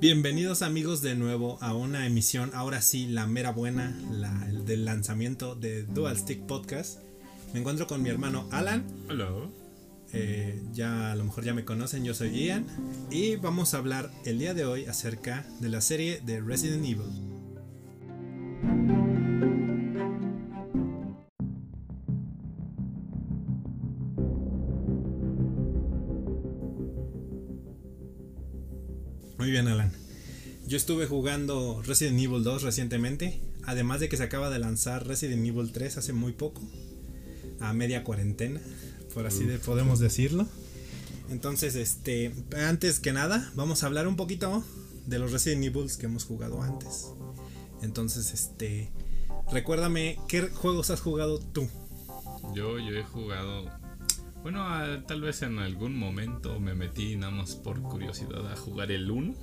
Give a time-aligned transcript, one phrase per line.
[0.00, 4.84] Bienvenidos amigos de nuevo a una emisión, ahora sí, la mera buena, la, el del
[4.84, 7.00] lanzamiento de Dual Stick Podcast.
[7.52, 8.86] Me encuentro con mi hermano Alan.
[9.10, 9.50] Hello.
[10.12, 12.64] Eh, ya a lo mejor ya me conocen, yo soy Ian.
[13.10, 17.27] Y vamos a hablar el día de hoy acerca de la serie de Resident Evil.
[29.38, 29.92] Muy bien, Alan.
[30.66, 35.46] Yo estuve jugando Resident Evil 2 recientemente, además de que se acaba de lanzar Resident
[35.46, 36.60] Evil 3 hace muy poco,
[37.60, 38.60] a media cuarentena,
[39.14, 40.48] por así de, podemos decirlo.
[41.30, 44.64] Entonces, este, antes que nada, vamos a hablar un poquito
[45.06, 47.06] de los Resident Evils que hemos jugado antes.
[47.80, 48.90] Entonces, este,
[49.52, 51.68] recuérdame qué juegos has jugado tú.
[52.54, 53.70] Yo, yo he jugado.
[54.50, 58.90] Bueno, a- tal vez en algún momento me metí nada más por curiosidad a jugar
[58.90, 59.34] el 1,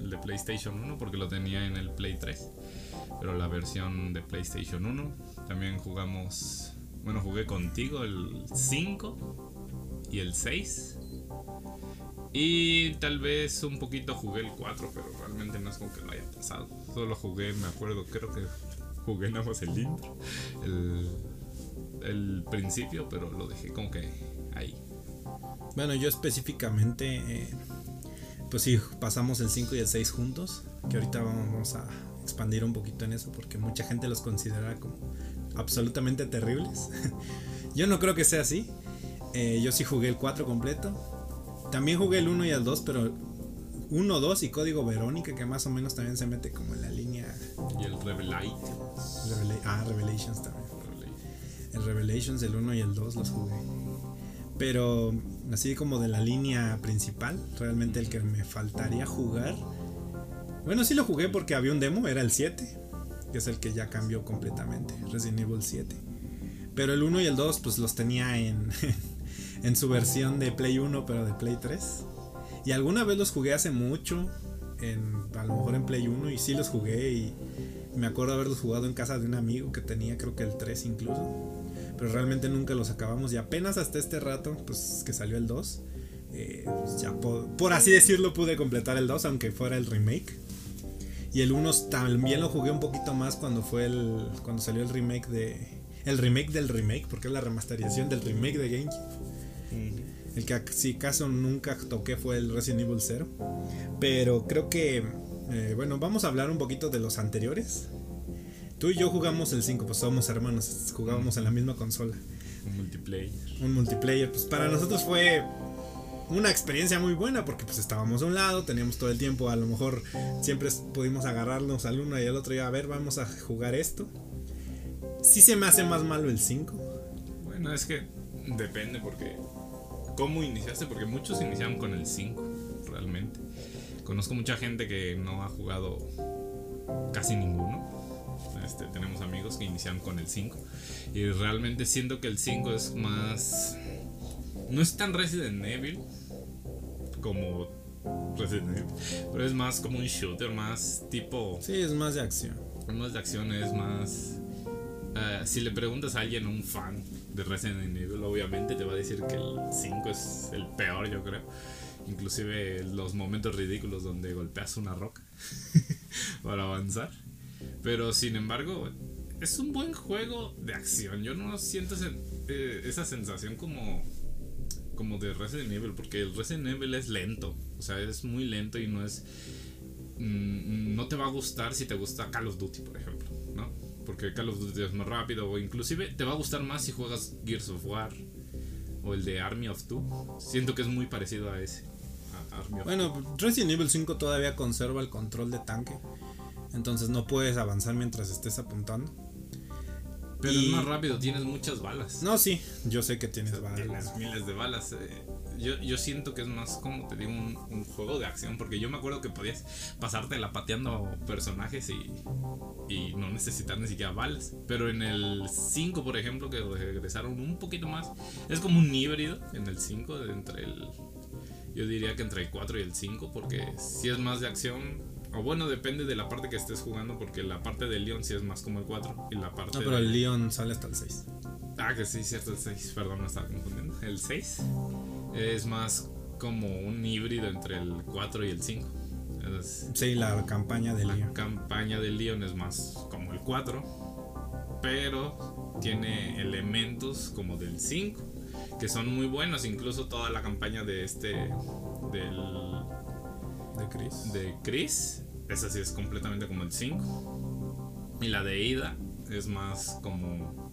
[0.00, 2.50] el de PlayStation 1, porque lo tenía en el Play 3.
[3.20, 5.14] Pero la versión de PlayStation 1.
[5.46, 6.78] También jugamos.
[7.04, 9.52] Bueno, jugué contigo el 5
[10.10, 10.98] y el 6.
[12.32, 16.12] Y tal vez un poquito jugué el 4, pero realmente no es como que lo
[16.12, 16.70] haya pasado.
[16.94, 18.46] Solo jugué, me acuerdo, creo que
[19.04, 20.16] jugué nada más el intro.
[20.64, 21.06] El,
[22.06, 24.08] el principio, pero lo dejé como que
[24.54, 24.74] ahí.
[25.74, 27.50] Bueno, yo específicamente, eh,
[28.50, 31.86] pues sí, pasamos el 5 y el 6 juntos, que ahorita vamos a
[32.22, 34.96] expandir un poquito en eso, porque mucha gente los considera como
[35.56, 36.88] absolutamente terribles.
[37.74, 38.70] yo no creo que sea así.
[39.34, 40.92] Eh, yo sí jugué el 4 completo.
[41.70, 43.12] También jugué el 1 y el 2, pero
[43.90, 46.90] 1, 2 y código Verónica, que más o menos también se mete como en la
[46.90, 47.36] línea
[47.80, 48.54] Y el Revelite.
[49.28, 50.55] Revela- ah, Revelations también.
[51.76, 53.54] El Revelations, el 1 y el 2 los jugué.
[54.58, 55.14] Pero
[55.52, 59.54] así como de la línea principal, realmente el que me faltaría jugar.
[60.64, 62.78] Bueno, sí lo jugué porque había un demo, era el 7,
[63.30, 65.94] que es el que ya cambió completamente, Resident Evil 7.
[66.74, 68.70] Pero el 1 y el 2 pues los tenía en,
[69.62, 72.04] en su versión de Play 1, pero de Play 3.
[72.64, 74.28] Y alguna vez los jugué hace mucho,
[74.80, 77.34] en, a lo mejor en Play 1, y sí los jugué y
[77.96, 80.84] me acuerdo haberlos jugado en casa de un amigo que tenía creo que el 3
[80.86, 81.62] incluso.
[81.98, 85.82] Pero realmente nunca los acabamos y apenas hasta este rato, pues que salió el 2.
[86.32, 90.34] eh, pues, ya po- por así decirlo pude completar el 2 aunque fuera el remake.
[91.32, 94.88] Y el 1 también lo jugué un poquito más cuando fue el cuando salió el
[94.90, 95.56] remake de
[96.04, 99.16] el remake del remake, porque es la remasterización del remake de GameCube.
[100.36, 103.26] El que si caso nunca toqué fue el Resident Evil 0.
[104.00, 105.02] Pero creo que,
[105.50, 107.88] eh, bueno, vamos a hablar un poquito de los anteriores.
[108.78, 112.14] Tú y yo jugamos el 5, pues somos hermanos, jugábamos en la misma consola.
[112.66, 113.30] Un multiplayer.
[113.60, 115.42] Un multiplayer, pues para nosotros fue
[116.28, 119.56] una experiencia muy buena porque pues estábamos a un lado, teníamos todo el tiempo, a
[119.56, 120.02] lo mejor
[120.42, 124.08] siempre pudimos agarrarnos al uno y al otro y a ver, vamos a jugar esto.
[125.22, 126.74] Sí se me hace más malo el 5.
[127.44, 128.02] Bueno, es que
[128.56, 129.36] depende porque.
[130.16, 130.86] ¿Cómo iniciaste?
[130.86, 132.42] Porque muchos iniciaron con el 5,
[132.90, 133.38] realmente.
[134.06, 135.98] Conozco mucha gente que no ha jugado
[137.12, 137.84] casi ninguno.
[138.64, 140.56] Este, tenemos amigos que iniciaron con el 5.
[141.12, 143.76] Y realmente siento que el 5 es más.
[144.70, 145.98] No es tan Resident Evil
[147.20, 147.68] como
[148.36, 148.84] Resident Evil,
[149.32, 151.58] pero es más como un shooter, más tipo.
[151.60, 152.56] Sí, es más de acción.
[152.92, 154.40] más de acción, es más.
[155.16, 157.02] eh, si le preguntas a alguien, un fan
[157.34, 161.24] de Resident Evil, obviamente te va a decir que el 5 es el peor, yo
[161.24, 161.42] creo.
[162.08, 165.22] Inclusive los momentos ridículos donde golpeas una roca
[166.42, 167.10] para avanzar.
[167.82, 168.90] Pero sin embargo,
[169.40, 171.22] es un buen juego de acción.
[171.22, 171.94] Yo no siento
[172.48, 174.04] eh, esa sensación como,
[174.94, 177.56] como de Resident Evil, porque el Resident Evil es lento.
[177.78, 179.24] O sea, es muy lento y no es
[180.18, 183.72] mm, no te va a gustar si te gusta Call of Duty, por ejemplo, ¿no?
[184.04, 186.92] Porque Call of Duty es más rápido o inclusive te va a gustar más si
[186.92, 188.12] juegas Gears of War
[189.02, 190.38] o el de Army of Two.
[190.40, 191.84] Siento que es muy parecido a ese.
[192.84, 195.98] Bueno, Resident Evil 5 todavía conserva el control de tanque.
[196.74, 199.12] Entonces no puedes avanzar mientras estés apuntando.
[200.40, 202.22] Pero y- es más rápido, tienes muchas balas.
[202.22, 204.16] No, sí, yo sé que tienes Tienes balas.
[204.18, 204.92] miles de balas.
[204.92, 205.24] eh.
[205.58, 208.58] Yo, yo siento que es más como te digo un, un juego de acción.
[208.58, 212.12] Porque yo me acuerdo que podías pasártela pateando personajes y,
[212.94, 214.54] y no necesitar ni siquiera balas.
[214.68, 218.08] Pero en el 5, por ejemplo, que regresaron un poquito más,
[218.50, 220.86] es como un híbrido en el 5 de entre el.
[221.76, 225.14] Yo diría que entre el 4 y el 5, porque si es más de acción.
[225.34, 228.32] O bueno, depende de la parte que estés jugando, porque la parte de Leon sí
[228.34, 230.86] es más como el 4 y la parte No, pero de- el Leon sale hasta
[230.86, 231.26] el 6.
[231.76, 234.00] Ah, que sí, cierto, el 6, perdón, me estaba confundiendo.
[234.00, 234.62] El 6
[235.34, 236.08] es más
[236.38, 238.88] como un híbrido entre el 4 y el 5.
[239.60, 241.34] Es- Sí, la campaña de la Leon.
[241.34, 243.84] campaña de Leon es más como el 4,
[244.82, 248.20] pero tiene elementos como del 5,
[248.78, 249.64] que son muy buenos.
[249.64, 251.28] Incluso toda la campaña de este,
[252.12, 252.36] del,
[253.76, 254.32] De Chris.
[254.32, 258.18] de Chris, esa sí es completamente como el 5.
[258.20, 258.96] Y la de Ida
[259.30, 260.65] es más como.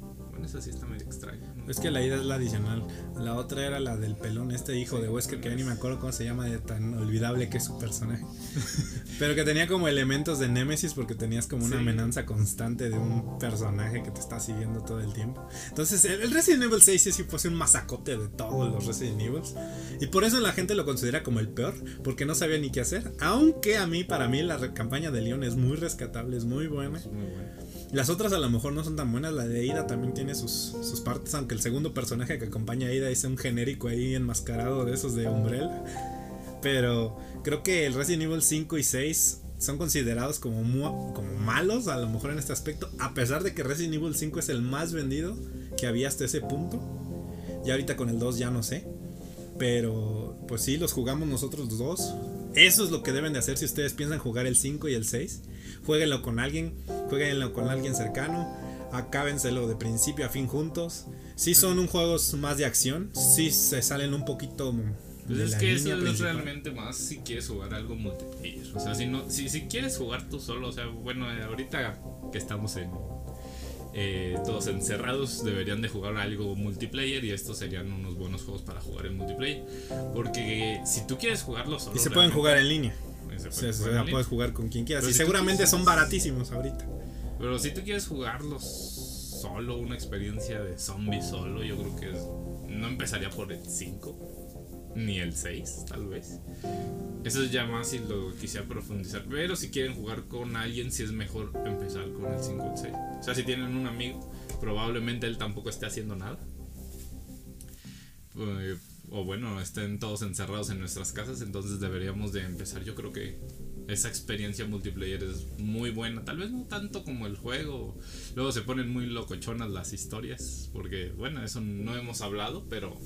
[0.43, 1.53] Esa sí está medio extraña.
[1.55, 1.69] ¿no?
[1.71, 2.85] Es que la ida es la adicional.
[3.17, 5.99] La otra era la del pelón, este hijo de Wesker, que ya ni me acuerdo
[5.99, 8.23] cómo se llama, de tan olvidable que es su personaje.
[9.19, 11.81] Pero que tenía como elementos de Nemesis porque tenías como una Sí.
[11.81, 15.45] amenaza constante de un personaje que te está siguiendo todo el tiempo.
[15.69, 19.41] Entonces, el Resident Evil 6 sí, sí fue un masacote de todos los Resident Evil.
[20.01, 21.73] Y por eso la gente lo considera como el peor,
[22.03, 23.13] porque no sabía ni qué hacer.
[23.19, 26.97] Aunque a mí, para mí, la campaña de Leon es muy rescatable, es muy buena.
[26.97, 27.49] Es muy bueno.
[27.93, 29.33] Las otras a lo mejor no son tan buenas.
[29.33, 30.51] La de Ida también tiene sus,
[30.81, 31.35] sus partes.
[31.35, 35.13] Aunque el segundo personaje que acompaña a Ida es un genérico ahí enmascarado de esos
[35.13, 35.83] de Umbrella.
[36.63, 41.97] Pero creo que el Resident Evil 5 y 6 son considerados como, como malos, a
[41.97, 42.89] lo mejor en este aspecto.
[42.99, 45.37] A pesar de que Resident Evil 5 es el más vendido
[45.77, 46.81] que había hasta ese punto.
[47.63, 48.87] Y ahorita con el 2 ya no sé.
[49.59, 52.13] Pero pues sí, los jugamos nosotros los dos.
[52.55, 55.05] Eso es lo que deben de hacer si ustedes piensan jugar el 5 y el
[55.05, 55.41] 6.
[55.85, 56.73] Jueguenlo con alguien,
[57.09, 58.55] jueguenlo con alguien cercano.
[58.91, 61.05] Acábenselo de principio a fin juntos.
[61.35, 64.71] Si son un juegos más de acción, si se salen un poquito
[65.25, 66.33] Pues de es la que eso línea es principal.
[66.35, 68.67] realmente más si quieres jugar algo multiplayer.
[68.75, 71.99] O sea, si no, si, si quieres jugar tú solo, o sea, bueno, eh, ahorita
[72.31, 72.91] que estamos en
[73.93, 78.81] eh, todos encerrados, deberían de jugar algo multiplayer y estos serían unos buenos juegos para
[78.81, 79.63] jugar en multiplayer.
[80.13, 82.95] Porque si tú quieres jugarlo solo, Y se pueden jugar en línea.
[83.37, 84.11] se puede se jugar en la línea.
[84.13, 85.03] puedes jugar con quien quieras.
[85.03, 86.85] Pero y si seguramente quieres- son baratísimos ahorita.
[87.39, 88.63] Pero si tú quieres jugarlos
[89.41, 92.25] solo, una experiencia de zombie solo, yo creo que es-
[92.69, 94.17] no empezaría por el 5,
[94.95, 96.39] ni el 6, tal vez.
[97.23, 99.25] Eso es ya más si lo quisiera profundizar.
[99.29, 102.77] Pero si quieren jugar con alguien, sí es mejor empezar con el 5 o el
[102.77, 102.93] 6.
[103.19, 106.39] O sea, si tienen un amigo, probablemente él tampoco esté haciendo nada.
[108.35, 108.77] Eh,
[109.09, 112.83] o bueno, estén todos encerrados en nuestras casas, entonces deberíamos de empezar.
[112.83, 113.39] Yo creo que
[113.87, 116.25] esa experiencia multiplayer es muy buena.
[116.25, 117.97] Tal vez no tanto como el juego.
[118.35, 120.69] Luego se ponen muy locochonas las historias.
[120.73, 122.97] Porque, bueno, eso no hemos hablado, pero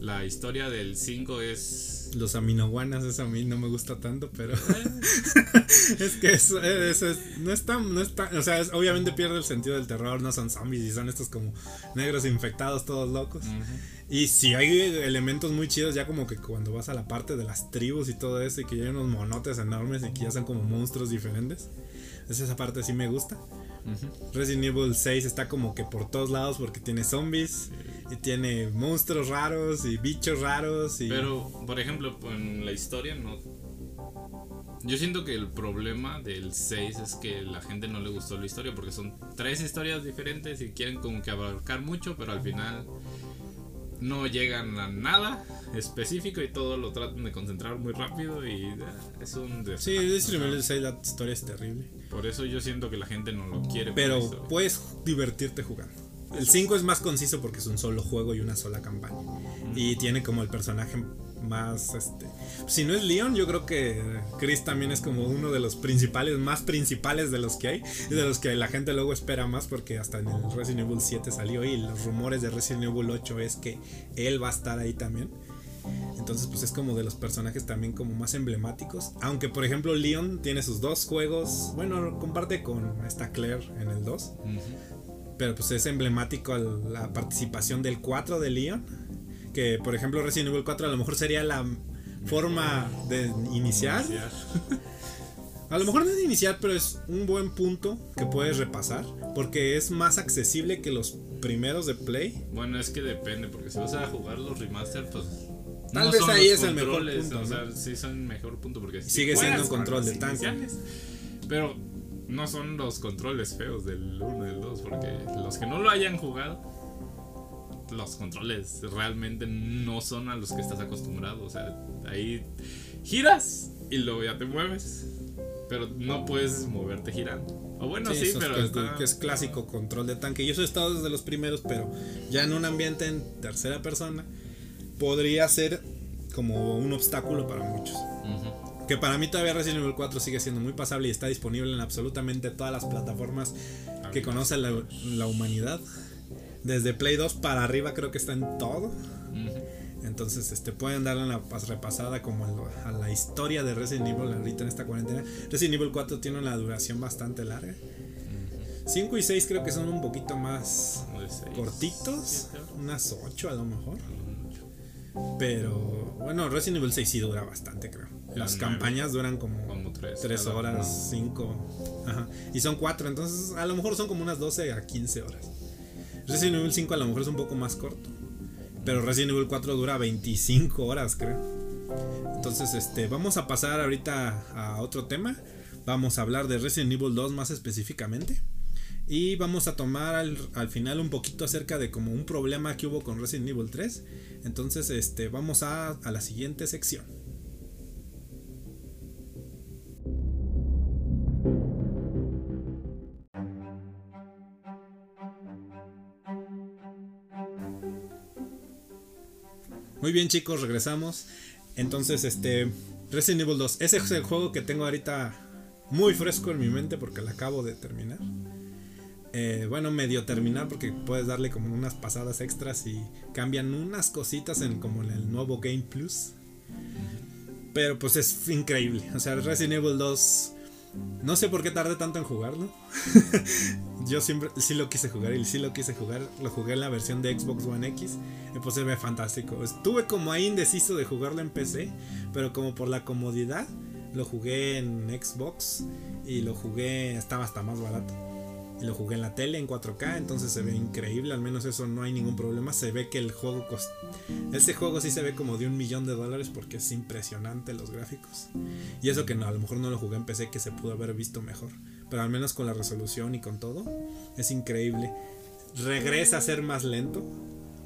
[0.00, 2.10] la historia del 5 es...
[2.16, 4.54] Los aminoguanas, eso a mí no me gusta tanto, pero.
[5.98, 7.92] es que eso, eso es- no es tan.
[7.92, 10.82] No es tan- o sea, es- obviamente pierde el sentido del terror, no son zombies
[10.84, 11.52] y son estos como
[11.96, 13.44] negros infectados, todos locos.
[14.08, 17.42] Y si hay elementos muy chidos, ya como que cuando vas a la parte de
[17.44, 20.30] las tribus y todo eso, y que ya hay unos monotes enormes y que ya
[20.30, 21.68] son como monstruos diferentes.
[22.28, 23.36] Es esa parte sí me gusta.
[24.32, 27.70] Resident Evil 6 está como que por todos lados porque tiene zombies
[28.10, 33.38] y tiene monstruos raros y bichos raros y Pero, por ejemplo, en la historia no...
[34.82, 38.44] Yo siento que el problema del 6 es que la gente no le gustó la
[38.44, 42.84] historia porque son tres historias diferentes y quieren como que abarcar mucho, pero al final
[44.00, 45.42] no llegan a nada
[45.74, 48.76] específico y todo lo tratan de concentrar muy rápido y eh,
[49.22, 50.08] es un Sí, desastre.
[50.10, 51.90] Resident Evil 6 la historia es terrible.
[52.10, 53.92] Por eso yo siento que la gente no lo quiere.
[53.92, 54.20] Pero
[54.50, 55.94] puedes divertirte jugando.
[56.38, 59.16] El 5 es más conciso porque es un solo juego y una sola campaña.
[59.74, 61.04] Y tiene como el personaje
[61.44, 62.26] más este.
[62.66, 64.02] Si no es Leon, yo creo que
[64.38, 67.82] Chris también es como uno de los principales, más principales de los que hay.
[68.10, 71.00] Y de los que la gente luego espera más porque hasta en el Resident Evil
[71.00, 73.78] 7 salió y los rumores de Resident Evil 8 es que
[74.16, 75.30] él va a estar ahí también.
[76.18, 79.12] Entonces, pues es como de los personajes también como más emblemáticos.
[79.20, 81.72] Aunque, por ejemplo, Leon tiene sus dos juegos.
[81.74, 84.22] Bueno, comparte con esta Claire en el 2.
[84.38, 84.60] Ujú.
[85.38, 88.84] Pero pues es emblemático el- la participación del 4 de Leon.
[89.52, 91.64] Que, por ejemplo, Resident Evil 4 a lo mejor sería la
[92.26, 94.04] forma de iniciar.
[95.70, 99.04] A lo mejor no es de iniciar, pero es un buen punto que puedes repasar.
[99.34, 102.44] Porque es más accesible que los primeros de Play.
[102.52, 105.24] Bueno, es que depende, porque si vas a jugar los remaster, pues.
[105.92, 107.46] Tal vez son ahí es el mejor punto, O ¿no?
[107.46, 110.66] sea, sí son mejor punto porque Sigue siendo un control con de tanque.
[111.48, 111.74] Pero
[112.28, 115.90] no son los controles feos del 1 y del 2, porque los que no lo
[115.90, 116.60] hayan jugado,
[117.92, 121.44] los controles realmente no son a los que estás acostumbrado.
[121.44, 121.76] O sea,
[122.08, 122.44] ahí
[123.04, 125.06] giras y luego ya te mueves,
[125.68, 127.54] pero no puedes moverte girando.
[127.80, 130.42] O bueno, sí, es pero que, está- que es clásico control de tanque.
[130.42, 131.90] Y eso he estado desde los primeros, pero
[132.30, 134.24] ya en un ambiente en tercera persona
[134.98, 135.82] podría ser
[136.34, 137.96] como un obstáculo para muchos.
[137.96, 138.63] Ujú.
[138.88, 141.80] Que para mí todavía Resident Evil 4 sigue siendo muy pasable y está disponible en
[141.80, 143.54] absolutamente todas las plataformas
[144.12, 144.72] que conoce la,
[145.04, 145.80] la humanidad.
[146.62, 148.92] Desde Play 2 para arriba creo que está en todo.
[150.04, 154.68] Entonces, este, pueden darle una repasada como a la historia de Resident Evil ahorita en
[154.68, 155.24] esta cuarentena.
[155.50, 157.74] Resident Evil 4 tiene una duración bastante larga.
[158.86, 161.06] 5 y 6 creo que son un poquito más
[161.56, 162.48] cortitos,
[162.78, 163.96] unas 8 a lo mejor.
[165.38, 168.08] Pero bueno, Resident Evil 6 sí dura bastante, creo.
[168.34, 172.02] Las campañas duran como, 3, horas, 5.
[172.52, 175.50] Y son 4, entonces a lo mejor son como unas 12 a 15 horas.
[176.26, 178.10] Resident Evil 5 a lo mejor es un poco más corto.
[178.84, 181.38] Pero Resident Evil 4 dura 25 horas, creo.
[182.34, 185.36] Entonces, este, vamos a pasar ahorita a otro tema.
[185.86, 188.40] Vamos a hablar de Resident Evil 2 más específicamente.
[189.06, 193.02] Y vamos a tomar al, final un poquito acerca de como un problema que hubo
[193.02, 194.02] con Resident Evil 3.
[194.44, 197.04] Entonces, este, vamos a, a la siguiente sección.
[210.00, 211.26] Muy bien chicos, regresamos.
[211.76, 212.70] Entonces, este,
[213.10, 213.80] Resident Evil 2.
[213.80, 215.34] Ese es el juego que tengo ahorita
[215.90, 218.18] muy fresco en mi mente porque lo acabo de terminar.
[219.36, 224.60] Eh, bueno, medio terminar porque puedes darle como unas pasadas extras y cambian unas cositas
[224.60, 226.34] en como en el nuevo Game Plus.
[227.72, 229.02] Pero pues es increíble.
[229.12, 230.52] O sea, Resident Evil 2
[231.24, 232.68] no sé por qué tardé tanto en jugarlo.
[234.06, 236.22] Yo siempre sí lo quise jugar y sí lo quise jugar.
[236.40, 238.16] Lo jugué en la versión de Xbox One X.
[238.54, 239.64] Y pues se ve fantástico.
[239.64, 241.90] Estuve como ahí indeciso de jugarlo en PC.
[242.32, 243.66] Pero como por la comodidad,
[244.12, 245.82] lo jugué en Xbox.
[246.24, 248.33] Y lo jugué, estaba hasta más barato
[248.80, 252.02] lo jugué en la tele en 4K, entonces se ve increíble, al menos eso no
[252.02, 253.90] hay ningún problema, se ve que el juego cost...
[254.52, 257.90] Este juego sí se ve como de un millón de dólares porque es impresionante los
[257.90, 258.48] gráficos.
[259.02, 260.92] Y eso que no, a lo mejor no lo jugué en PC que se pudo
[260.92, 261.70] haber visto mejor,
[262.10, 263.84] pero al menos con la resolución y con todo,
[264.36, 265.12] es increíble.
[265.84, 267.20] Regresa a ser más lento,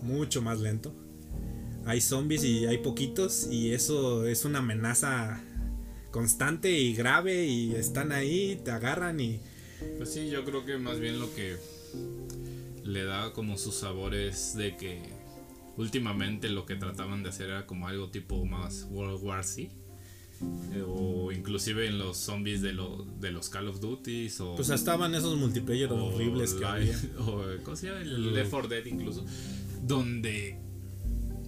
[0.02, 0.94] mucho más lento.
[1.84, 5.40] Hay zombies y hay poquitos y eso es una amenaza
[6.10, 9.40] constante y grave y están ahí, te agarran y
[9.96, 11.56] pues sí, yo creo que más bien lo que
[12.84, 15.00] le da como sus sabores de que
[15.76, 19.70] últimamente lo que trataban de hacer era como algo tipo más World War Z.
[20.72, 24.70] Eh, o inclusive en los zombies de, lo, de los Call of Duty o pues
[24.70, 28.02] estaban esos multiplayer horribles que había o ¿cómo se llama?
[28.02, 29.24] el Left 4 Dead incluso
[29.82, 30.60] donde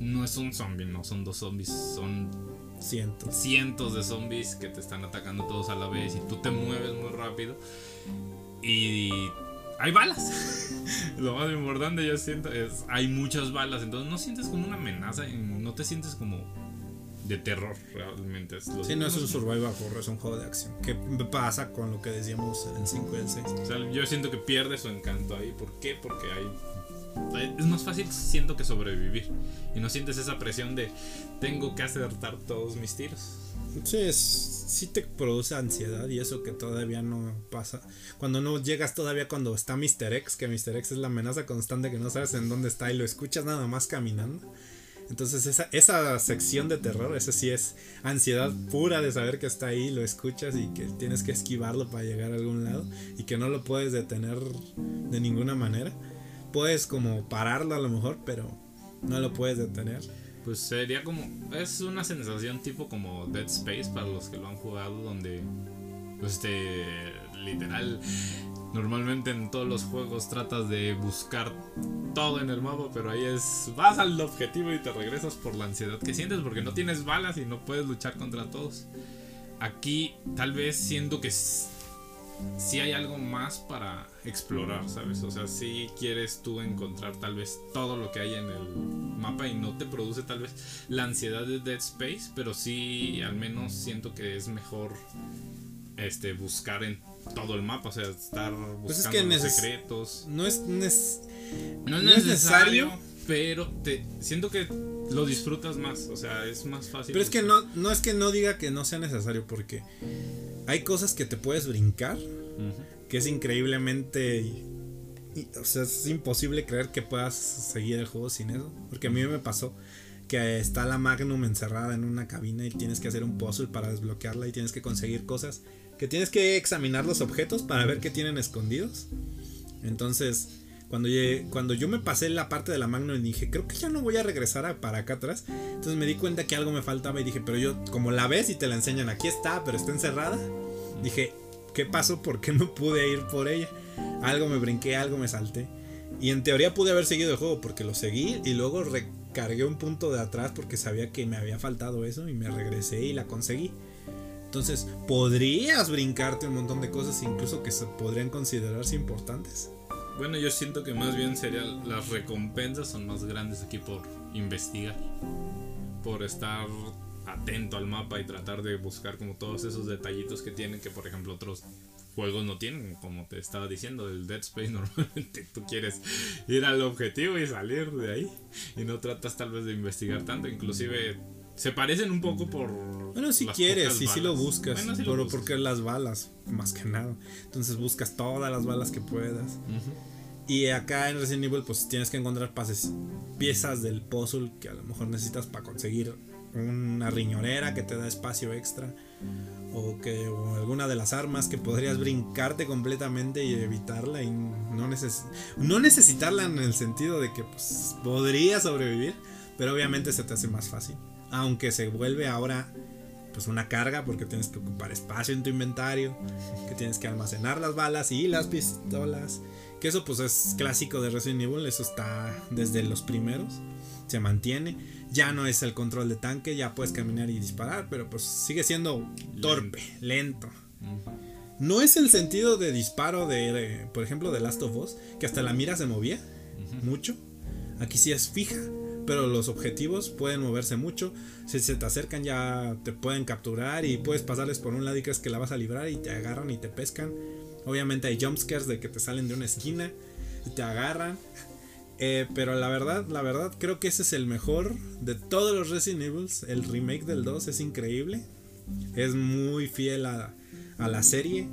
[0.00, 2.30] no es un zombie no son dos zombies son
[2.80, 6.50] cientos cientos de zombies que te están atacando todos a la vez y tú te
[6.50, 7.56] mueves muy rápido
[8.62, 9.10] y
[9.78, 10.72] hay balas.
[11.18, 15.26] Lo más importante yo siento es hay muchas balas, entonces no sientes como una amenaza,
[15.26, 16.44] no te sientes como
[17.24, 18.60] de terror realmente.
[18.60, 20.72] sí, no es un survival horror, es un juego de acción.
[20.82, 20.94] ¿Qué
[21.30, 23.46] pasa con lo que decíamos en el 5 y el 6?
[23.92, 25.54] yo siento que pierde su encanto ahí.
[25.56, 25.96] ¿Por qué?
[26.00, 26.46] Porque hay
[27.58, 29.30] es más fácil siento que sobrevivir
[29.74, 30.90] y no sientes esa presión de
[31.40, 33.39] tengo que acertar todos mis tiros.
[33.84, 37.82] Sí, sí te produce ansiedad y eso que todavía no pasa.
[38.18, 40.12] Cuando no llegas todavía cuando está Mr.
[40.12, 40.76] X, que Mr.
[40.76, 43.66] X es la amenaza constante que no sabes en dónde está y lo escuchas nada
[43.66, 44.52] más caminando.
[45.08, 47.74] Entonces esa, esa sección de terror, esa sí es
[48.04, 52.04] ansiedad pura de saber que está ahí, lo escuchas y que tienes que esquivarlo para
[52.04, 52.86] llegar a algún lado
[53.18, 55.92] y que no lo puedes detener de ninguna manera.
[56.52, 58.56] Puedes como pararlo a lo mejor, pero
[59.02, 60.00] no lo puedes detener.
[60.50, 61.22] Pues sería como.
[61.52, 65.44] Es una sensación tipo como Dead Space para los que lo han jugado, donde.
[66.18, 67.12] Pues este.
[67.38, 68.00] Literal.
[68.74, 71.52] Normalmente en todos los juegos tratas de buscar
[72.16, 73.70] todo en el mapa, pero ahí es.
[73.76, 77.36] Vas al objetivo y te regresas por la ansiedad que sientes porque no tienes balas
[77.36, 78.88] y no puedes luchar contra todos.
[79.60, 85.22] Aquí, tal vez siendo que si hay algo más para explorar, ¿sabes?
[85.22, 89.48] O sea, si quieres tú encontrar tal vez todo lo que hay en el mapa
[89.48, 93.72] y no te produce tal vez la ansiedad de Dead Space, pero sí al menos
[93.72, 94.94] siento que es mejor
[95.96, 97.00] este buscar en
[97.34, 100.26] todo el mapa, o sea, estar pues buscando secretos.
[100.28, 101.20] No es, no es,
[101.86, 102.90] necesario,
[103.26, 104.66] pero te siento que
[105.10, 107.12] lo disfrutas más, o sea, es más fácil.
[107.12, 109.82] Pero es que no no es que no diga que no sea necesario porque
[110.66, 112.18] hay cosas que te puedes brincar,
[113.10, 114.64] que es increíblemente...
[115.60, 118.72] o sea, es imposible creer que puedas seguir el juego sin eso.
[118.88, 119.74] Porque a mí me pasó
[120.28, 123.90] que está la Magnum encerrada en una cabina y tienes que hacer un puzzle para
[123.90, 125.62] desbloquearla y tienes que conseguir cosas.
[125.98, 129.08] Que tienes que examinar los objetos para ver qué tienen escondidos.
[129.82, 131.08] Entonces, cuando,
[131.50, 134.02] cuando yo me pasé la parte de la Magnum y dije, creo que ya no
[134.02, 135.46] voy a regresar para acá atrás.
[135.48, 138.50] Entonces me di cuenta que algo me faltaba y dije, pero yo, como la ves
[138.50, 140.38] y te la enseñan, aquí está, pero está encerrada.
[141.02, 141.32] Dije,
[141.72, 142.22] ¿qué pasó?
[142.22, 143.68] ¿Por qué no pude ir por ella?
[144.22, 145.68] Algo me brinqué, algo me salté.
[146.20, 148.84] Y en teoría pude haber seguido el juego porque lo seguí y luego
[149.32, 153.02] cargué un punto de atrás porque sabía que me había faltado eso y me regresé
[153.02, 153.72] y la conseguí.
[154.44, 159.70] Entonces, podrías brincarte un montón de cosas incluso que se podrían considerarse importantes.
[160.18, 164.02] Bueno, yo siento que más bien serían las recompensas son más grandes aquí por
[164.34, 164.96] investigar,
[166.02, 166.66] por estar
[167.32, 171.06] atento al mapa y tratar de buscar como todos esos detallitos que tienen que por
[171.06, 171.64] ejemplo otros
[172.14, 176.00] juegos no tienen, como te estaba diciendo, el Dead Space normalmente tú quieres
[176.48, 178.30] ir al objetivo y salir de ahí
[178.76, 181.18] y no tratas tal vez de investigar tanto, inclusive
[181.54, 182.70] se parecen un poco por...
[183.12, 187.14] Bueno, si quieres, y si lo buscas, pero porque las balas, más que nada.
[187.44, 189.58] Entonces buscas todas las balas que puedas.
[190.48, 192.92] Y acá en Resident Evil pues tienes que encontrar pases,
[193.38, 196.14] piezas del puzzle que a lo mejor necesitas para conseguir
[196.54, 198.92] una riñonera que te da espacio extra
[199.72, 200.26] o que
[200.56, 204.88] alguna de las armas que podrías brincarte completamente y evitarla y no,
[205.56, 209.14] no necesitarla en el sentido de que pues, podría sobrevivir,
[209.56, 210.96] pero obviamente se te hace más fácil.
[211.30, 212.72] Aunque se vuelve ahora
[213.32, 216.16] pues una carga porque tienes que ocupar espacio en tu inventario,
[216.68, 219.40] que tienes que almacenar las balas y las pistolas,
[219.80, 223.60] que eso pues es clásico de Resident Evil, eso está desde los primeros,
[224.10, 224.76] se mantiene
[225.12, 228.62] ya no es el control de tanque, ya puedes caminar y disparar, pero pues sigue
[228.62, 229.08] siendo
[229.40, 230.48] torpe, lento.
[231.58, 235.42] No es el sentido de disparo de, por ejemplo, de Last of Us, que hasta
[235.42, 236.18] la mira se movía
[236.82, 237.16] mucho.
[237.80, 238.56] Aquí sí es fija,
[239.06, 241.12] pero los objetivos pueden moverse mucho.
[241.46, 245.02] Si se te acercan ya te pueden capturar y puedes pasarles por un lado y
[245.02, 247.12] crees que la vas a librar y te agarran y te pescan.
[247.66, 249.90] Obviamente hay jumpscares de que te salen de una esquina
[250.46, 251.18] y te agarran.
[252.02, 255.68] Eh, pero la verdad, la verdad, creo que ese es el mejor de todos los
[255.68, 256.28] Resident Evil.
[256.48, 258.22] El remake del 2 es increíble.
[258.96, 260.34] Es muy fiel a,
[260.78, 261.46] la serie,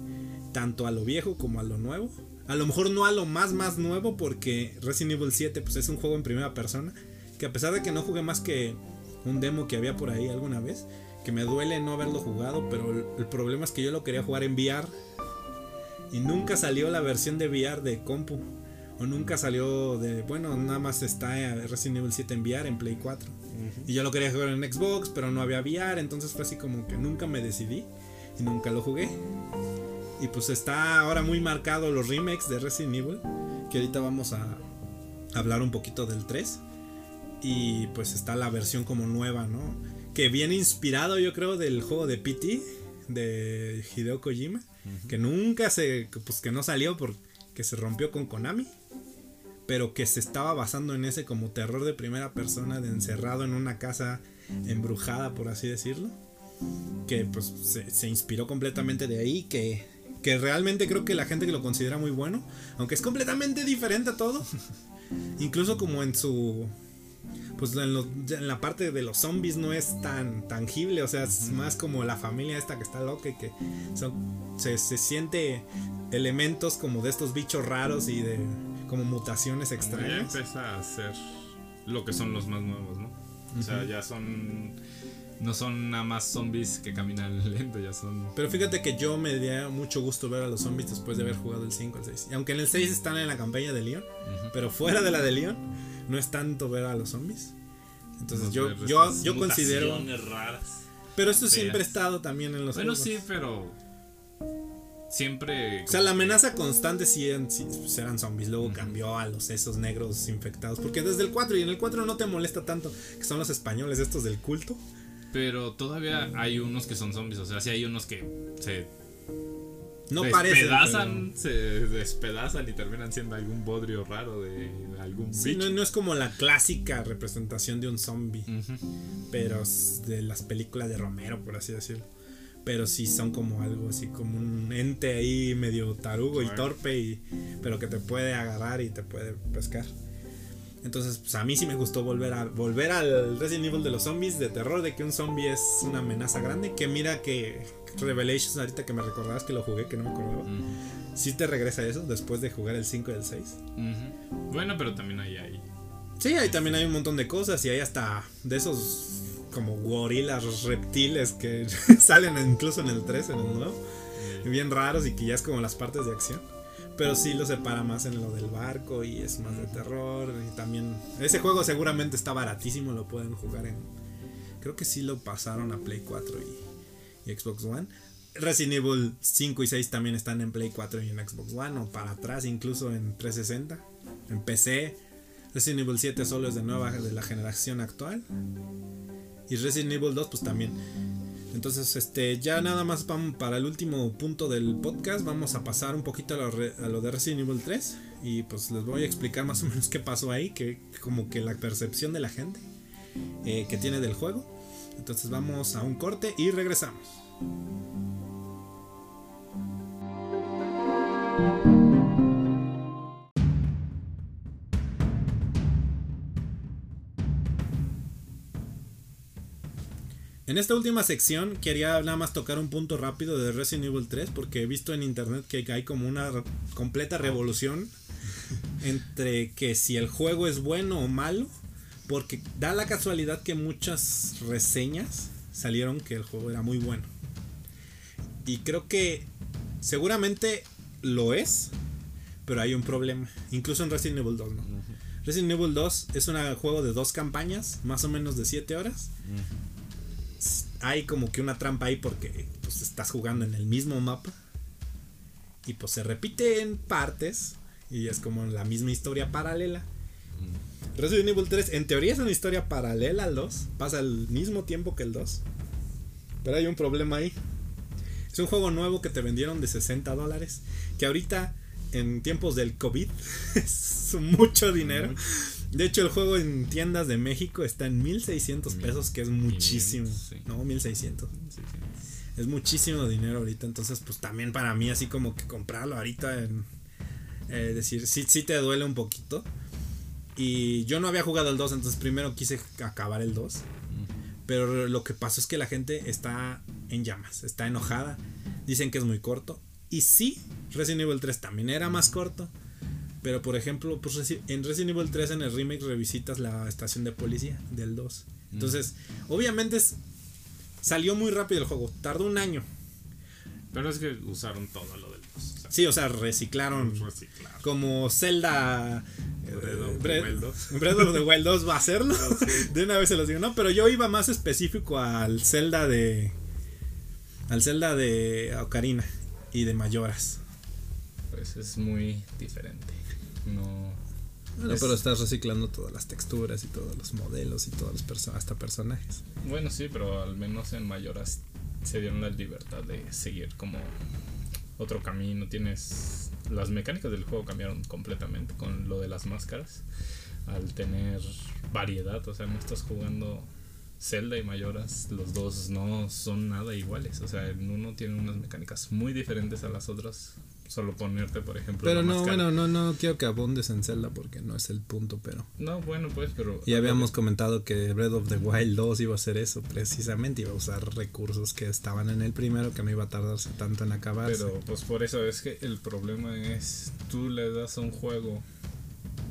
[0.54, 2.10] tanto a lo viejo como a lo nuevo.
[2.48, 5.90] A lo mejor no a lo más más nuevo porque Resident Evil 7 pues es
[5.90, 6.94] un juego en primera persona.
[7.38, 8.74] Que a pesar de que no jugué más que
[9.26, 10.86] un demo que había por ahí alguna vez,
[11.26, 14.24] que me duele no haberlo jugado, pero el, el problema es que yo lo quería
[14.24, 14.88] jugar en VR
[16.14, 18.40] y nunca salió la versión de VR de compu.
[19.00, 20.24] O nunca salió de.
[20.24, 21.36] Bueno, nada más está
[21.68, 23.30] Resident Evil 7 en VR en Play 4.
[23.86, 26.00] Y yo lo quería jugar en Xbox, pero no había VR.
[26.00, 27.86] Entonces fue así como que nunca me decidí.
[28.40, 29.10] Y nunca lo jugué.
[30.20, 33.20] Y pues está ahora muy marcado los remakes de Resident Evil.
[33.70, 34.58] Que ahorita vamos a
[35.36, 36.60] hablar un poquito del 3.
[37.44, 39.76] Y pues está la versión como nueva, ¿no?
[40.16, 42.62] Que viene inspirado, yo creo, del juego de PT.
[43.10, 44.60] De Hideo Kojima.
[45.08, 46.10] Que nunca se.
[46.26, 48.68] Pues que no salió porque se rompió con Konami
[49.68, 53.54] pero que se estaba basando en ese como terror de primera persona, de encerrado en
[53.54, 54.22] una casa
[54.66, 56.10] embrujada, por así decirlo.
[57.06, 57.54] Que pues
[57.92, 59.86] se, inspiró completamente de ahí, que,
[60.24, 62.44] que realmente creo que la gente que lo considera muy bueno,
[62.78, 64.44] aunque es completamente diferente a todo.
[65.40, 66.66] Incluso como en su...
[67.58, 71.76] Pues en, la parte de los zombies no es tan tangible, o sea, es más
[71.76, 73.52] como la familia esta que está loca y que
[74.56, 75.64] se, se siente
[76.12, 78.40] elementos como de estos bichos raros y de
[78.88, 80.10] como mutaciones extrañas.
[80.10, 81.14] Ya empieza a ser
[81.86, 83.10] lo que son los más nuevos, ¿no?
[83.58, 84.76] O sea, ya son.
[85.40, 88.30] No son nada más zombies que caminan lento, ya son.
[88.36, 91.36] Pero fíjate que yo me dio mucho gusto ver a los zombies después de haber
[91.36, 92.28] jugado el 5 al 6.
[92.32, 94.04] Y aunque en el 6 están en la campaña de Leon,
[94.52, 95.56] pero fuera de la de Leon,
[96.10, 97.54] no es tanto ver a los zombies.
[98.20, 100.00] Entonces yo, yo, yo considero.
[100.30, 103.72] Raras, pero esto siempre ha estado también en los Bueno, sí, pero
[105.10, 105.84] siempre.
[105.84, 107.48] O sea, la amenaza constante sí eran,
[107.98, 108.50] eran zombies.
[108.50, 110.80] Luego cambió a los esos negros infectados.
[110.80, 112.92] Porque desde el 4 y en el 4 no te molesta tanto.
[113.18, 114.78] Que son los españoles estos del culto.
[115.34, 117.40] Pero todavía hay unos que son zombies.
[117.40, 118.28] O sea, sí hay unos que
[118.60, 118.88] se.
[120.10, 125.92] No despedazan, se despedazan y terminan siendo algún bodrio raro de algún sí, No, es
[125.92, 128.46] como la clásica representación de un zombie.
[129.32, 129.64] Pero
[130.06, 132.06] de las películas de Romero, por así decirlo
[132.68, 137.24] pero sí son como algo así como un ente ahí medio tarugo y torpe y
[137.64, 139.86] pero que te puede agarrar y te puede pescar.
[140.84, 144.04] Entonces, pues a mí sí me gustó volver a volver al Resident Evil de los
[144.04, 147.66] zombies de terror de que un zombie es una amenaza grande, que mira que
[148.02, 150.44] Revelations ahorita que me recordabas que lo jugué que no me acordaba.
[151.16, 153.42] Sí te regresa eso después de jugar el 5 y el 6.
[154.52, 155.62] Bueno, pero también hay ahí.
[156.20, 159.27] Sí, ahí también hay un montón de cosas y hay hasta de esos
[159.58, 161.68] como gorilas, reptiles que
[162.00, 163.74] salen incluso en el 3, en el nuevo.
[164.46, 166.40] Bien raros y que ya es como las partes de acción.
[166.96, 170.32] Pero sí lo separa más en lo del barco y es más de terror.
[170.48, 170.96] Y también.
[171.20, 173.78] Ese juego seguramente está baratísimo, lo pueden jugar en.
[174.62, 176.38] Creo que sí lo pasaron a Play 4
[177.26, 177.88] y, y Xbox One.
[178.36, 181.92] Resident Evil 5 y 6 también están en Play 4 y en Xbox One, o
[181.92, 183.84] para atrás, incluso en 360,
[184.30, 184.96] en PC.
[185.56, 188.24] Resident Evil 7 solo es de nueva de la generación actual.
[189.50, 190.72] Y Resident Evil 2 pues también.
[191.54, 193.06] Entonces, este, ya nada más
[193.40, 195.26] para el último punto del podcast.
[195.26, 197.98] Vamos a pasar un poquito a lo, de Resident Evil 3.
[198.24, 200.52] Y pues les voy a explicar más o menos qué pasó ahí.
[200.52, 202.60] Que como que la percepción de la gente
[203.46, 204.46] eh, que tiene del juego.
[204.98, 207.02] Entonces vamos a un corte y regresamos.
[220.48, 224.30] En esta última sección quería nada más tocar un punto rápido de Resident Evil 3
[224.34, 226.32] porque he visto en internet que hay como una
[226.74, 227.90] completa revolución
[228.82, 231.48] entre que si el juego es bueno o malo
[232.08, 237.04] porque da la casualidad que muchas reseñas salieron que el juego era muy bueno.
[238.46, 239.26] Y creo que
[239.82, 240.64] seguramente
[241.02, 241.72] lo es,
[242.46, 243.30] pero hay un problema.
[243.52, 244.64] Incluso en Resident Evil 2, ¿no?
[245.26, 249.10] Resident Evil 2 es un juego de dos campañas, más o menos de 7 horas
[250.82, 254.32] hay como que una trampa ahí porque pues, estás jugando en el mismo mapa.
[255.66, 257.56] Y pues se repite en partes.
[257.90, 259.80] Y es como la misma historia paralela.
[259.80, 261.00] Mm.
[261.00, 263.68] Resident Evil 3 en teoría es una historia paralela al 2.
[263.78, 265.42] Pasa al mismo tiempo que el 2.
[266.44, 267.34] Pero hay un problema ahí.
[268.32, 270.62] Es un juego nuevo que te vendieron de 60 dólares.
[270.98, 271.54] Que ahorita
[271.92, 273.08] en tiempos del COVID
[273.56, 275.14] es mucho dinero.
[275.78, 280.10] De hecho, el juego en tiendas de México está en 1600 pesos, que es muchísimo.
[280.48, 281.30] No, 1600.
[282.36, 283.68] Es muchísimo dinero ahorita.
[283.68, 286.66] Entonces, pues también para mí, así como que comprarlo ahorita, en,
[287.50, 289.44] eh, decir, sí, sí te duele un poquito.
[290.36, 293.58] Y yo no había jugado el 2, entonces primero quise acabar el 2.
[294.48, 298.18] Pero lo que pasó es que la gente está en llamas, está enojada.
[298.66, 299.60] Dicen que es muy corto.
[299.92, 302.50] Y sí, Resident Evil 3 también era más corto.
[303.22, 307.12] Pero por ejemplo, pues en Resident Evil 3 en el remake revisitas la estación de
[307.12, 308.26] policía del 2.
[308.52, 308.54] Mm.
[308.56, 308.96] Entonces,
[309.28, 309.80] obviamente
[310.82, 312.64] salió muy rápido el juego, tardó un año.
[313.74, 315.66] Pero es que usaron todo lo del 2.
[315.70, 316.94] sí, o sea, reciclaron.
[317.62, 319.04] Como Zelda.
[320.02, 322.16] Breath of the Wild 2 va a hacerlo.
[322.20, 325.88] Ah, de una vez se los digo, no, pero yo iba más específico al Zelda
[325.88, 326.32] de.
[327.50, 329.06] Al Zelda de Ocarina
[329.54, 330.40] y de Mayoras.
[331.32, 332.94] Pues es muy diferente.
[333.48, 333.94] No.
[334.80, 338.56] pero estás reciclando todas las texturas y todos los modelos y todos los personajes hasta
[338.56, 339.24] personajes.
[339.48, 341.42] Bueno, sí, pero al menos en Mayoras
[341.84, 343.80] se dieron la libertad de seguir como
[344.78, 345.48] otro camino.
[345.48, 346.32] Tienes.
[346.50, 349.84] Las mecánicas del juego cambiaron completamente con lo de las máscaras.
[350.46, 351.22] Al tener
[351.74, 353.44] variedad, o sea, no estás jugando
[354.00, 357.22] Zelda y Mayoras, los dos no son nada iguales.
[357.22, 360.36] O sea, en uno tiene unas mecánicas muy diferentes a las otras
[360.68, 361.88] solo ponerte, por ejemplo.
[361.88, 365.20] Pero no, bueno, no, no quiero que abundes en Zelda porque no es el punto,
[365.24, 365.46] pero.
[365.58, 366.62] No, bueno, pues, pero.
[366.66, 370.52] Y habíamos comentado que Breath of the Wild 2 iba a hacer eso, precisamente, iba
[370.52, 373.94] a usar recursos que estaban en el primero, que no iba a tardarse tanto en
[373.94, 374.46] acabarse.
[374.46, 378.44] Pero, pues por eso es que el problema es, tú le das a un juego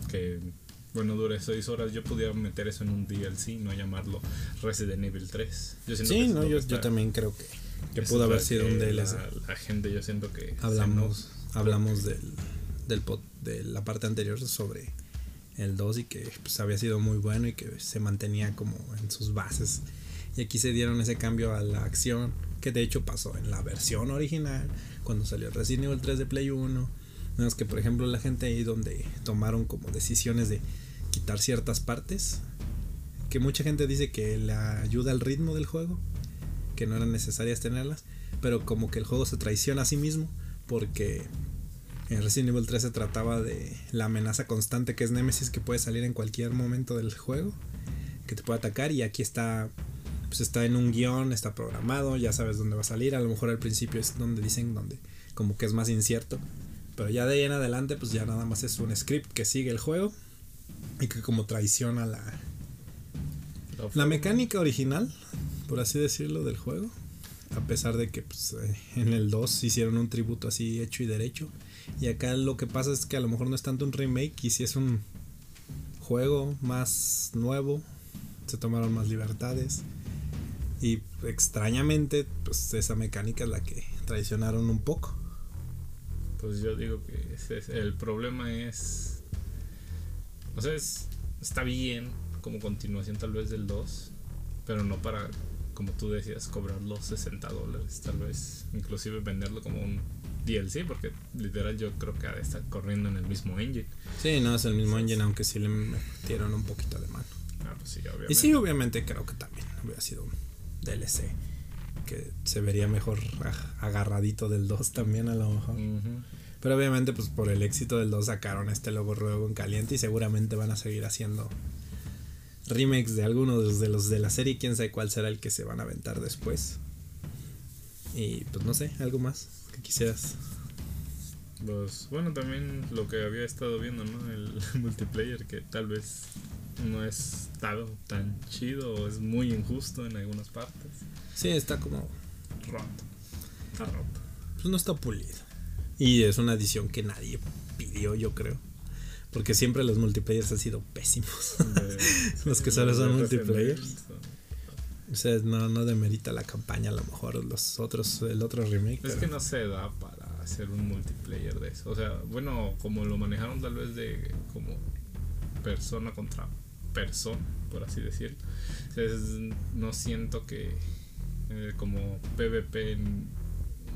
[0.08, 0.40] que.
[0.94, 1.92] Bueno, dure 6 horas.
[1.92, 4.22] Yo pudiera meter eso en un DLC, no llamarlo
[4.62, 5.76] Resident Evil 3.
[5.88, 7.44] Yo sí, no, yo, yo también creo que
[7.94, 9.16] que pudo haber sido un DLC.
[9.48, 10.54] La, gente, yo siento que.
[10.60, 12.20] Hablamos, hablamos del,
[12.88, 13.02] del
[13.42, 14.92] de la parte anterior sobre
[15.56, 19.10] el 2 y que pues, había sido muy bueno y que se mantenía como en
[19.10, 19.80] sus bases.
[20.36, 23.62] Y aquí se dieron ese cambio a la acción, que de hecho pasó en la
[23.62, 24.68] versión original,
[25.02, 26.90] cuando salió Resident Evil 3 de Play 1.
[27.38, 30.60] Menos que, por ejemplo, la gente ahí donde tomaron como decisiones de
[31.10, 32.40] quitar ciertas partes,
[33.30, 35.98] que mucha gente dice que le ayuda al ritmo del juego
[36.76, 38.04] que no eran necesarias tenerlas,
[38.40, 40.28] pero como que el juego se traiciona a sí mismo
[40.66, 41.22] porque
[42.08, 45.80] en Resident Evil 3 se trataba de la amenaza constante que es Nemesis que puede
[45.80, 47.52] salir en cualquier momento del juego,
[48.26, 49.68] que te puede atacar y aquí está
[50.28, 53.28] pues está en un guion, está programado, ya sabes dónde va a salir, a lo
[53.28, 54.98] mejor al principio es donde dicen donde
[55.34, 56.38] como que es más incierto,
[56.96, 59.70] pero ya de ahí en adelante pues ya nada más es un script que sigue
[59.70, 60.12] el juego
[61.00, 62.20] y que como traiciona la
[63.94, 65.12] la mecánica original
[65.68, 66.90] por así decirlo, del juego.
[67.56, 71.06] A pesar de que pues, eh, en el 2 hicieron un tributo así hecho y
[71.06, 71.48] derecho.
[72.00, 74.34] Y acá lo que pasa es que a lo mejor no es tanto un remake
[74.42, 75.00] y si es un
[76.00, 77.80] juego más nuevo.
[78.46, 79.82] Se tomaron más libertades.
[80.80, 85.16] Y extrañamente, pues esa mecánica es la que traicionaron un poco.
[86.40, 87.36] Pues yo digo que
[87.72, 89.22] el problema es.
[90.54, 90.74] O sea,
[91.40, 92.08] está bien
[92.40, 94.12] como continuación tal vez del 2,
[94.66, 95.28] pero no para
[95.76, 100.00] como tú decías, cobrar los 60 dólares, tal vez, inclusive venderlo como un
[100.46, 103.86] DLC, porque literal yo creo que ha de estar corriendo en el mismo engine.
[104.20, 107.26] Sí, no es el mismo engine, aunque sí le metieron un poquito de mano.
[107.66, 108.32] Ah, pues sí, obviamente.
[108.32, 110.30] Y sí, obviamente creo que también hubiera sido un
[110.82, 111.30] DLC
[112.06, 113.18] que se vería mejor
[113.80, 115.76] agarradito del 2 también a lo mejor.
[116.60, 119.98] Pero obviamente pues por el éxito del 2 sacaron este logo luego en caliente y
[119.98, 121.50] seguramente van a seguir haciendo
[122.68, 125.64] remakes de algunos de los de la serie, quién sabe cuál será el que se
[125.64, 126.78] van a aventar después.
[128.14, 130.34] Y pues no sé, algo más que quisieras.
[131.64, 134.30] Pues bueno, también lo que había estado viendo, ¿no?
[134.30, 136.22] El multiplayer que tal vez
[136.84, 140.90] no es tan, tan chido o es muy injusto en algunas partes.
[141.34, 142.08] Sí, está como
[142.66, 143.04] roto.
[143.72, 144.20] Está roto.
[144.54, 145.36] Pues no está pulido.
[145.98, 147.38] Y es una edición que nadie
[147.78, 148.58] pidió, yo creo.
[149.36, 151.56] Porque siempre los multiplayers han sido pésimos.
[152.46, 153.96] los que solo son multiplayers.
[155.12, 159.04] O sea, no, no demerita la campaña a lo mejor los otros, el otro remake.
[159.04, 161.90] Es que no se da para hacer un multiplayer de eso.
[161.90, 164.74] O sea, bueno, como lo manejaron tal vez de como
[165.62, 166.48] persona contra
[166.94, 168.38] persona, por así decirlo.
[169.74, 170.70] no siento que
[171.50, 172.96] eh, como PvP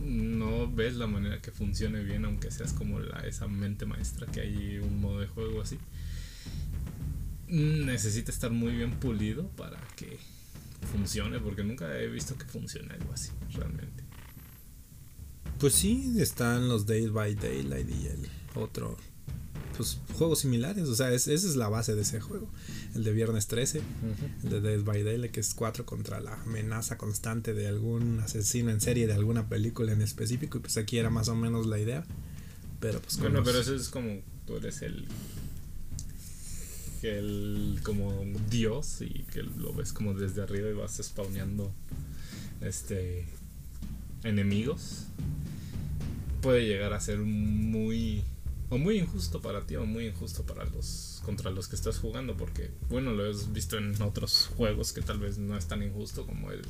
[0.02, 4.40] no ves la manera que funcione bien, aunque seas como la, esa mente maestra que
[4.40, 5.78] hay un modo de juego así.
[7.48, 10.18] Necesita estar muy bien pulido para que
[10.92, 14.04] funcione, porque nunca he visto que funcione algo así, realmente.
[15.58, 18.96] Pues sí, están los Day by Daylight y el otro
[19.81, 20.88] pues, juegos similares.
[20.88, 22.49] O sea, esa es la base de ese juego.
[22.95, 23.81] El de Viernes 13,
[24.45, 28.71] el de Dead by Daylight, que es 4 contra la amenaza constante de algún asesino
[28.71, 30.59] en serie de alguna película en específico.
[30.59, 32.05] Y pues aquí era más o menos la idea.
[32.81, 35.07] Pero pues Bueno, pero eso es como tú eres el
[37.03, 38.12] el como
[38.51, 41.73] dios y que lo ves como desde arriba y vas spawneando
[42.61, 43.27] este
[44.23, 45.07] enemigos
[46.43, 48.23] puede llegar a ser muy
[48.70, 52.37] o muy injusto para ti o muy injusto para los contra los que estás jugando
[52.37, 56.24] porque bueno lo has visto en otros juegos que tal vez no es tan injusto
[56.24, 56.62] como el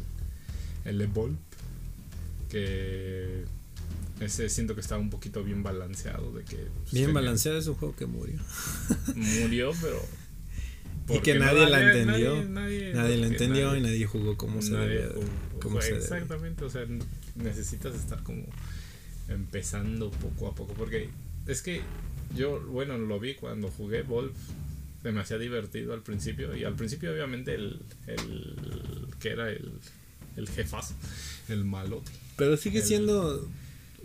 [0.85, 1.37] el Evolve
[2.49, 3.45] que
[4.21, 7.75] ese siento que estaba un poquito bien balanceado de que pues, bien balanceado es un
[7.75, 8.39] juego que murió.
[9.15, 10.03] Murió pero
[11.09, 12.45] y que nadie la entendió.
[12.45, 15.15] nadie, la entendió y nadie jugó como se debe
[15.61, 16.87] como exactamente o sea
[17.35, 18.45] necesitas estar como
[19.29, 21.09] empezando poco a poco porque
[21.47, 21.83] es que
[22.37, 24.33] yo, bueno, lo vi cuando jugué Wolf.
[25.03, 26.55] Demasiado divertido al principio.
[26.55, 29.73] Y al principio, obviamente, el, el que era el,
[30.37, 30.95] el jefazo,
[31.49, 32.13] el malote.
[32.37, 33.49] Pero sigue siendo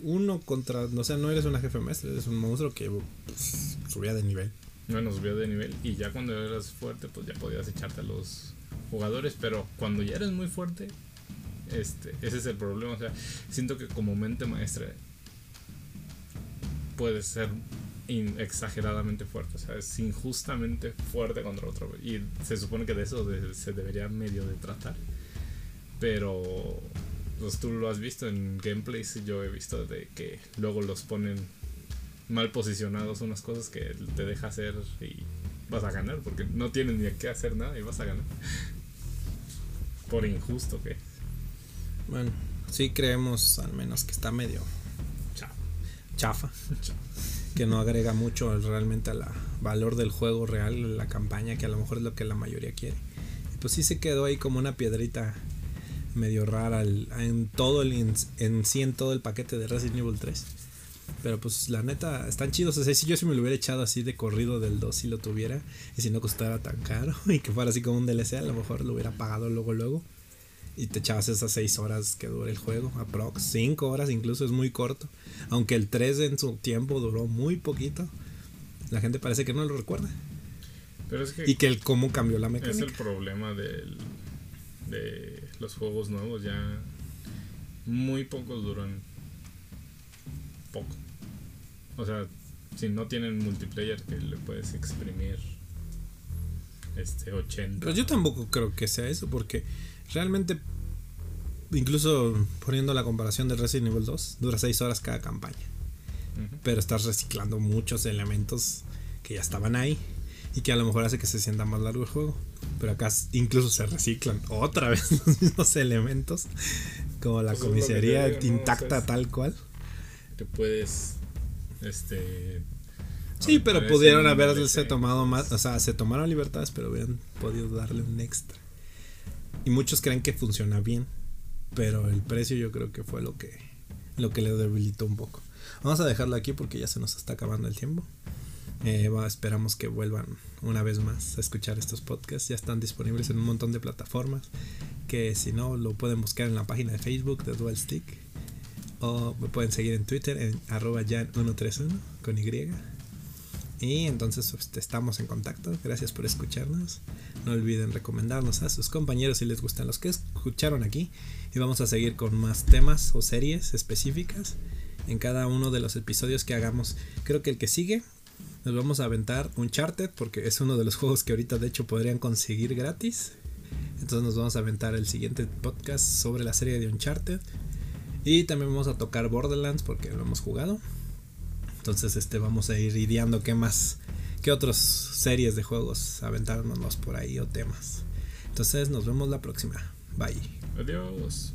[0.00, 0.84] uno contra.
[0.84, 2.90] O sea, no eres una jefe maestra, eres un monstruo que
[3.26, 4.50] pues, subía de nivel.
[4.88, 5.74] Bueno, subía de nivel.
[5.82, 8.54] Y ya cuando eras fuerte, pues ya podías echarte a los
[8.90, 9.36] jugadores.
[9.38, 10.88] Pero cuando ya eres muy fuerte,
[11.72, 12.94] este, ese es el problema.
[12.94, 13.12] O sea,
[13.50, 14.94] siento que como mente maestra
[16.96, 17.50] puede ser
[18.08, 21.92] exageradamente fuerte, o sea, es injustamente fuerte contra otro.
[22.02, 24.96] Y se supone que de eso se debería medio tratar.
[25.98, 26.80] Pero
[27.40, 31.36] pues tú lo has visto en gameplays, yo he visto de que luego los ponen
[32.28, 35.16] mal posicionados, unas cosas que te deja hacer y
[35.68, 38.24] vas a ganar, porque no tienes ni que hacer nada y vas a ganar.
[40.10, 40.96] Por injusto que.
[42.08, 42.30] Bueno,
[42.70, 44.62] sí creemos al menos que está medio
[46.16, 46.50] chafa,
[47.54, 49.24] que no agrega mucho realmente al
[49.60, 52.72] valor del juego real, la campaña, que a lo mejor es lo que la mayoría
[52.72, 52.96] quiere.
[53.60, 55.34] Pues sí se quedó ahí como una piedrita
[56.14, 57.92] medio rara en todo el
[58.38, 60.44] en sí en todo el paquete de Resident Evil 3.
[61.22, 62.76] Pero pues la neta, están chidos.
[62.78, 65.08] O sea, si yo si me lo hubiera echado así de corrido del 2 si
[65.08, 65.60] lo tuviera,
[65.96, 68.54] y si no costara tan caro, y que fuera así como un DLC, a lo
[68.54, 70.02] mejor lo hubiera pagado luego luego.
[70.76, 74.50] Y te echabas esas 6 horas que dura el juego, aprox 5 horas incluso, es
[74.50, 75.08] muy corto.
[75.48, 78.06] Aunque el 3 en su tiempo duró muy poquito,
[78.90, 80.10] la gente parece que no lo recuerda.
[81.08, 82.84] Pero es y que el cómo cambió la mecánica.
[82.84, 83.96] Es el problema del,
[84.90, 86.80] de los juegos nuevos, ya
[87.86, 89.00] muy pocos duran
[90.72, 90.94] poco.
[91.96, 92.26] O sea,
[92.76, 95.38] si no tienen multiplayer que le puedes exprimir
[96.96, 97.80] este 80.
[97.80, 99.64] Pero yo tampoco creo que sea eso porque
[100.12, 100.58] realmente
[101.72, 105.56] incluso poniendo la comparación de Resident Evil 2, dura 6 horas cada campaña.
[106.62, 108.82] Pero estás reciclando muchos elementos
[109.22, 109.96] que ya estaban ahí
[110.54, 112.36] y que a lo mejor hace que se sienta más largo el juego.
[112.78, 116.44] Pero acá incluso se reciclan otra vez los mismos elementos,
[117.22, 119.54] como la pues comisaría intacta tal cual.
[120.36, 121.14] Te puedes,
[121.80, 122.62] este...
[123.38, 128.02] Sí, pero pudieron haberse tomado más, o sea, se tomaron libertades, pero hubieran podido darle
[128.02, 128.58] un extra.
[129.66, 131.06] Y muchos creen que funciona bien.
[131.74, 133.58] Pero el precio yo creo que fue lo que,
[134.16, 135.42] lo que le debilitó un poco.
[135.82, 138.04] Vamos a dejarlo aquí porque ya se nos está acabando el tiempo.
[138.84, 140.26] Eh, esperamos que vuelvan
[140.62, 142.48] una vez más a escuchar estos podcasts.
[142.48, 144.48] Ya están disponibles en un montón de plataformas.
[145.08, 148.04] Que si no, lo pueden buscar en la página de Facebook de Dual Stick.
[149.00, 151.90] O me pueden seguir en Twitter en arroba jan131
[152.22, 152.70] con Y.
[153.80, 155.76] Y entonces pues, estamos en contacto.
[155.84, 157.00] Gracias por escucharnos.
[157.44, 161.10] No olviden recomendarnos a sus compañeros si les gustan los que escucharon aquí.
[161.54, 164.56] Y vamos a seguir con más temas o series específicas
[165.06, 166.96] en cada uno de los episodios que hagamos.
[167.24, 168.02] Creo que el que sigue
[168.64, 171.86] nos vamos a aventar Uncharted porque es uno de los juegos que ahorita de hecho
[171.86, 173.32] podrían conseguir gratis.
[174.00, 177.40] Entonces nos vamos a aventar el siguiente podcast sobre la serie de Uncharted.
[178.24, 180.80] Y también vamos a tocar Borderlands porque lo hemos jugado.
[181.86, 183.98] Entonces este vamos a ir ideando qué más,
[184.42, 188.02] qué otras series de juegos aventárnoslos por ahí o temas.
[188.48, 189.94] Entonces nos vemos la próxima.
[190.16, 190.58] Bye.
[190.76, 191.54] Adiós.